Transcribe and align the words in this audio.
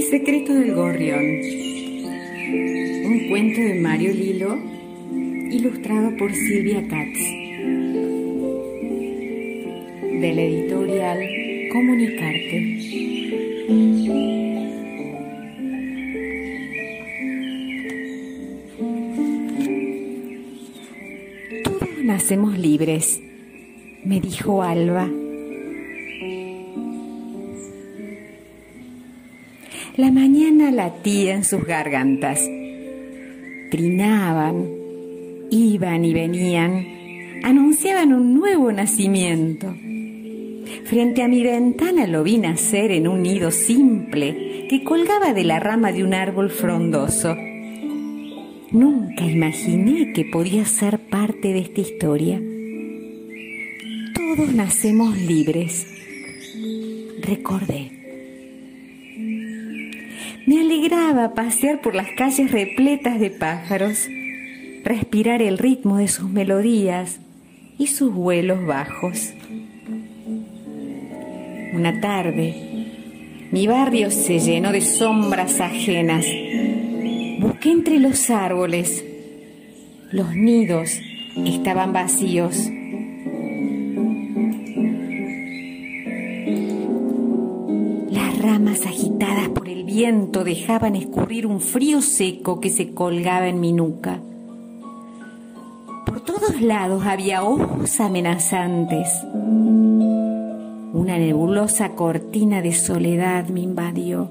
secreto 0.00 0.54
del 0.54 0.74
gorrión. 0.74 1.22
Un 3.04 3.28
cuento 3.28 3.60
de 3.60 3.74
Mario 3.74 4.14
Lilo, 4.14 4.58
ilustrado 5.50 6.16
por 6.16 6.32
Silvia 6.32 6.86
Katz. 6.88 7.18
De 10.20 10.32
la 10.34 10.42
editorial 10.42 11.18
Comunicarte. 11.72 12.78
Todos 21.64 22.04
nacemos 22.04 22.58
libres, 22.58 23.20
me 24.04 24.20
dijo 24.20 24.62
Alba. 24.62 25.21
La 29.96 30.10
mañana 30.10 30.70
latía 30.70 31.34
en 31.34 31.44
sus 31.44 31.66
gargantas. 31.66 32.40
Trinaban, 33.70 34.66
iban 35.50 36.04
y 36.06 36.14
venían, 36.14 36.86
anunciaban 37.42 38.14
un 38.14 38.32
nuevo 38.32 38.72
nacimiento. 38.72 39.74
Frente 40.84 41.22
a 41.22 41.28
mi 41.28 41.42
ventana 41.42 42.06
lo 42.06 42.22
vi 42.22 42.38
nacer 42.38 42.90
en 42.90 43.06
un 43.06 43.22
nido 43.22 43.50
simple 43.50 44.66
que 44.70 44.82
colgaba 44.82 45.34
de 45.34 45.44
la 45.44 45.60
rama 45.60 45.92
de 45.92 46.04
un 46.04 46.14
árbol 46.14 46.48
frondoso. 46.48 47.36
Nunca 48.70 49.26
imaginé 49.26 50.14
que 50.14 50.24
podía 50.24 50.64
ser 50.64 51.00
parte 51.00 51.48
de 51.48 51.58
esta 51.58 51.82
historia. 51.82 52.40
Todos 54.14 54.54
nacemos 54.54 55.18
libres. 55.18 55.86
Recordé. 57.20 58.01
Me 60.44 60.60
alegraba 60.60 61.34
pasear 61.34 61.80
por 61.80 61.94
las 61.94 62.08
calles 62.16 62.50
repletas 62.50 63.20
de 63.20 63.30
pájaros, 63.30 64.08
respirar 64.84 65.40
el 65.40 65.56
ritmo 65.56 65.98
de 65.98 66.08
sus 66.08 66.28
melodías 66.28 67.20
y 67.78 67.86
sus 67.86 68.12
vuelos 68.12 68.66
bajos. 68.66 69.34
Una 71.72 72.00
tarde, 72.00 72.54
mi 73.52 73.68
barrio 73.68 74.10
se 74.10 74.40
llenó 74.40 74.72
de 74.72 74.80
sombras 74.80 75.60
ajenas. 75.60 76.26
Busqué 77.38 77.70
entre 77.70 78.00
los 78.00 78.28
árboles. 78.28 79.04
Los 80.10 80.34
nidos 80.34 80.98
estaban 81.36 81.92
vacíos. 81.92 82.68
Viento 89.92 90.42
dejaban 90.42 90.96
escurrir 90.96 91.46
un 91.46 91.60
frío 91.60 92.00
seco 92.00 92.60
que 92.60 92.70
se 92.70 92.94
colgaba 92.94 93.48
en 93.48 93.60
mi 93.60 93.74
nuca. 93.74 94.20
Por 96.06 96.22
todos 96.22 96.62
lados 96.62 97.04
había 97.04 97.44
ojos 97.44 98.00
amenazantes. 98.00 99.08
Una 100.94 101.18
nebulosa 101.18 101.90
cortina 101.90 102.62
de 102.62 102.72
soledad 102.72 103.48
me 103.48 103.60
invadió. 103.60 104.30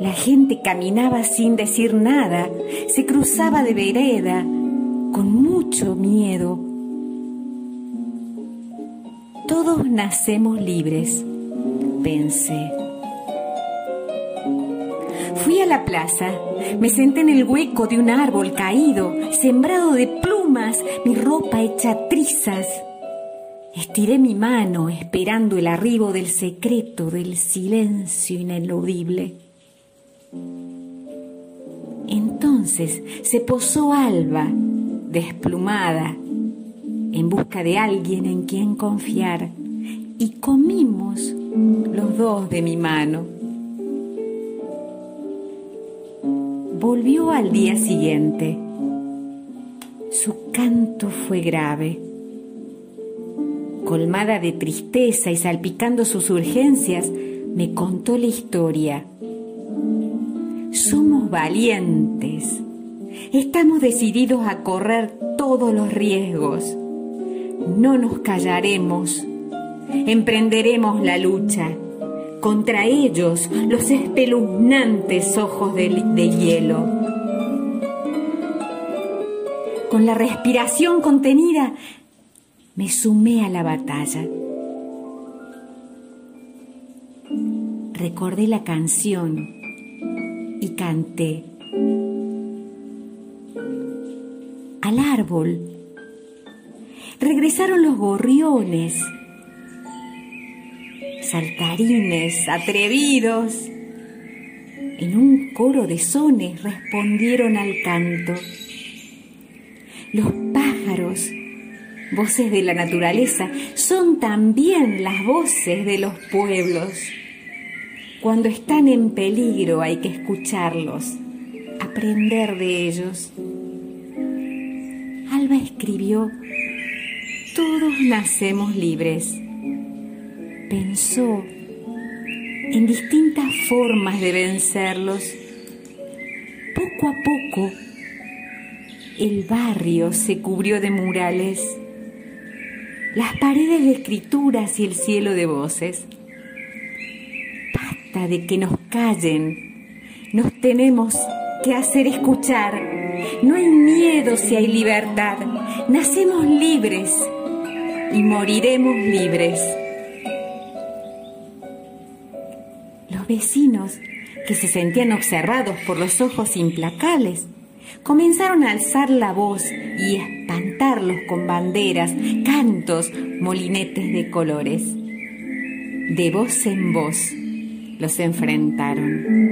La 0.00 0.12
gente 0.12 0.60
caminaba 0.62 1.24
sin 1.24 1.56
decir 1.56 1.94
nada, 1.94 2.50
se 2.88 3.06
cruzaba 3.06 3.62
de 3.62 3.72
vereda, 3.72 4.42
con 4.42 5.32
mucho 5.32 5.94
miedo. 5.94 6.60
Todos 9.48 9.86
nacemos 9.86 10.60
libres, 10.60 11.24
pensé. 12.02 12.85
Fui 15.44 15.60
a 15.60 15.66
la 15.66 15.84
plaza, 15.84 16.32
me 16.78 16.88
senté 16.88 17.20
en 17.20 17.28
el 17.28 17.44
hueco 17.44 17.86
de 17.86 17.98
un 17.98 18.10
árbol 18.10 18.52
caído, 18.52 19.14
sembrado 19.32 19.92
de 19.92 20.06
plumas, 20.06 20.82
mi 21.04 21.14
ropa 21.14 21.62
hecha 21.62 22.08
trizas. 22.08 22.66
Estiré 23.74 24.18
mi 24.18 24.34
mano 24.34 24.88
esperando 24.88 25.58
el 25.58 25.66
arribo 25.66 26.12
del 26.12 26.28
secreto 26.28 27.10
del 27.10 27.36
silencio 27.36 28.38
ineludible. 28.38 29.34
Entonces 32.08 33.02
se 33.22 33.40
posó 33.40 33.92
Alba, 33.92 34.48
desplumada, 34.50 36.16
en 37.12 37.28
busca 37.28 37.62
de 37.62 37.78
alguien 37.78 38.26
en 38.26 38.42
quien 38.42 38.76
confiar, 38.76 39.50
y 40.18 40.30
comimos 40.40 41.20
los 41.20 42.16
dos 42.16 42.48
de 42.48 42.62
mi 42.62 42.76
mano. 42.76 43.35
Volvió 46.78 47.30
al 47.30 47.52
día 47.52 47.76
siguiente. 47.76 48.58
Su 50.10 50.50
canto 50.52 51.08
fue 51.08 51.40
grave 51.40 52.06
colmada 53.86 54.38
de 54.40 54.52
tristeza 54.52 55.30
y 55.30 55.36
salpicando 55.36 56.04
sus 56.04 56.28
urgencias, 56.28 57.08
me 57.08 57.72
contó 57.72 58.18
la 58.18 58.26
historia. 58.26 59.06
Somos 60.72 61.30
valientes. 61.30 62.60
Estamos 63.32 63.80
decididos 63.80 64.46
a 64.46 64.62
correr 64.62 65.12
todos 65.38 65.72
los 65.72 65.90
riesgos. 65.94 66.76
No 67.78 67.96
nos 67.96 68.18
callaremos. 68.18 69.24
Emprenderemos 69.90 71.02
la 71.02 71.16
lucha 71.16 71.70
contra 72.46 72.86
ellos, 72.86 73.50
los 73.50 73.90
espeluznantes 73.90 75.36
ojos 75.36 75.74
de, 75.74 75.88
hielo. 75.88 76.86
Con 79.90 80.06
la 80.06 80.14
respiración 80.14 81.00
contenida, 81.00 81.74
me 82.76 82.88
sumé 82.88 83.44
a 83.44 83.48
la 83.48 83.64
batalla. 83.64 84.24
Recordé 87.94 88.46
la 88.46 88.62
canción 88.62 89.48
y 90.60 90.68
canté. 90.76 91.42
Al 94.82 95.00
árbol 95.00 95.62
regresaron 97.18 97.82
los 97.82 97.96
gorriones, 97.98 99.02
saltarines, 101.30 102.48
atrevidos. 102.48 103.68
En 104.98 105.16
un 105.16 105.52
coro 105.52 105.86
de 105.86 105.98
sones 105.98 106.62
respondieron 106.62 107.56
al 107.56 107.74
canto. 107.84 108.34
Los 110.12 110.32
pájaros 110.54 111.30
voces 112.12 112.50
de 112.50 112.62
la 112.62 112.74
naturaleza, 112.74 113.50
son 113.74 114.20
también 114.20 115.02
las 115.02 115.24
voces 115.24 115.84
de 115.84 115.98
los 115.98 116.14
pueblos. 116.30 116.92
Cuando 118.20 118.48
están 118.48 118.88
en 118.88 119.10
peligro 119.10 119.82
hay 119.82 119.96
que 119.96 120.08
escucharlos, 120.08 121.14
aprender 121.80 122.58
de 122.58 122.88
ellos. 122.88 123.32
Alba 125.30 125.56
escribió, 125.56 126.30
todos 127.54 128.00
nacemos 128.00 128.76
libres. 128.76 129.34
Pensó 130.68 131.44
en 131.46 132.86
distintas 132.86 133.46
formas 133.68 134.20
de 134.20 134.32
vencerlos. 134.32 135.32
Poco 136.74 137.08
a 137.08 137.14
poco, 137.24 137.70
el 139.18 139.44
barrio 139.48 140.12
se 140.12 140.38
cubrió 140.38 140.80
de 140.80 140.90
murales 140.90 141.78
las 143.14 143.34
paredes 143.38 143.82
de 143.82 143.92
escrituras 143.92 144.78
y 144.78 144.84
el 144.84 144.94
cielo 144.94 145.32
de 145.32 145.46
voces. 145.46 146.04
Basta 147.74 148.28
de 148.28 148.46
que 148.46 148.58
nos 148.58 148.78
callen, 148.90 150.02
nos 150.34 150.52
tenemos 150.60 151.16
que 151.64 151.74
hacer 151.74 152.06
escuchar. 152.08 152.74
No 153.42 153.54
hay 153.54 153.68
miedo 153.68 154.36
si 154.36 154.56
hay 154.56 154.66
libertad. 154.66 155.38
Nacemos 155.88 156.44
libres 156.44 157.10
y 158.12 158.22
moriremos 158.22 158.94
libres. 158.96 159.60
Vecinos, 163.28 163.98
que 164.46 164.54
se 164.54 164.68
sentían 164.68 165.12
observados 165.12 165.76
por 165.86 165.98
los 165.98 166.20
ojos 166.20 166.56
implacables, 166.56 167.46
comenzaron 168.02 168.64
a 168.64 168.70
alzar 168.70 169.10
la 169.10 169.32
voz 169.32 169.64
y 169.70 170.16
espantarlos 170.16 171.16
con 171.28 171.46
banderas, 171.46 172.12
cantos, 172.44 173.10
molinetes 173.40 174.12
de 174.12 174.30
colores. 174.30 174.82
De 174.86 176.30
voz 176.32 176.66
en 176.66 176.92
voz 176.92 177.32
los 177.98 178.20
enfrentaron. 178.20 179.46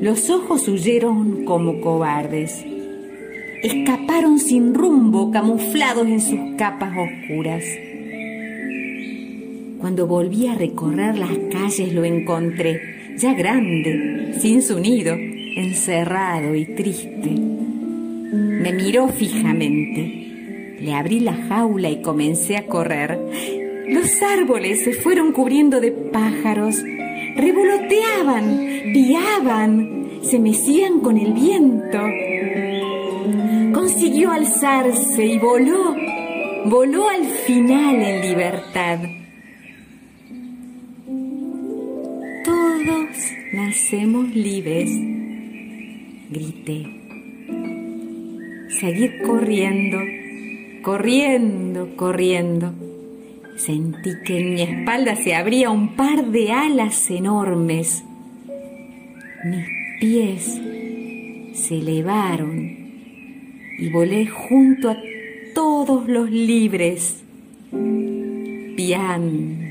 Los 0.00 0.28
ojos 0.30 0.68
huyeron 0.68 1.44
como 1.44 1.80
cobardes. 1.80 2.64
Escaparon 3.62 4.38
sin 4.38 4.74
rumbo, 4.74 5.30
camuflados 5.30 6.06
en 6.06 6.20
sus 6.20 6.38
capas 6.56 6.92
oscuras. 6.96 7.64
Cuando 9.78 10.06
volví 10.06 10.46
a 10.46 10.54
recorrer 10.54 11.18
las 11.18 11.36
calles 11.50 11.92
lo 11.92 12.04
encontré, 12.04 12.89
ya 13.20 13.34
grande, 13.34 14.34
sin 14.40 14.62
su 14.62 14.80
nido, 14.80 15.14
encerrado 15.14 16.54
y 16.54 16.64
triste. 16.64 17.30
Me 17.30 18.72
miró 18.72 19.08
fijamente. 19.08 20.78
Le 20.80 20.94
abrí 20.94 21.20
la 21.20 21.34
jaula 21.34 21.90
y 21.90 22.00
comencé 22.00 22.56
a 22.56 22.66
correr. 22.66 23.18
Los 23.88 24.22
árboles 24.22 24.84
se 24.84 24.94
fueron 24.94 25.32
cubriendo 25.32 25.80
de 25.80 25.92
pájaros, 25.92 26.82
revoloteaban, 27.36 28.58
piaban, 28.94 30.06
se 30.22 30.38
mecían 30.38 31.00
con 31.00 31.18
el 31.18 31.34
viento. 31.34 31.98
Consiguió 33.74 34.30
alzarse 34.30 35.26
y 35.26 35.38
voló, 35.38 35.94
voló 36.64 37.10
al 37.10 37.26
final 37.26 37.96
en 37.96 38.22
libertad. 38.22 39.19
Todos 42.82 43.32
nacemos 43.52 44.34
libres, 44.34 44.90
grité. 46.30 46.86
Seguir 48.80 49.20
corriendo, 49.20 49.98
corriendo, 50.80 51.94
corriendo. 51.96 52.72
Sentí 53.56 54.12
que 54.24 54.38
en 54.38 54.54
mi 54.54 54.62
espalda 54.62 55.14
se 55.16 55.34
abría 55.34 55.68
un 55.68 55.94
par 55.94 56.24
de 56.26 56.52
alas 56.52 57.10
enormes. 57.10 58.02
Mis 59.44 59.66
pies 60.00 60.58
se 61.52 61.78
elevaron 61.78 62.78
y 63.78 63.90
volé 63.90 64.26
junto 64.26 64.88
a 64.88 64.96
todos 65.54 66.08
los 66.08 66.30
libres, 66.30 67.22
cantando. 68.76 69.69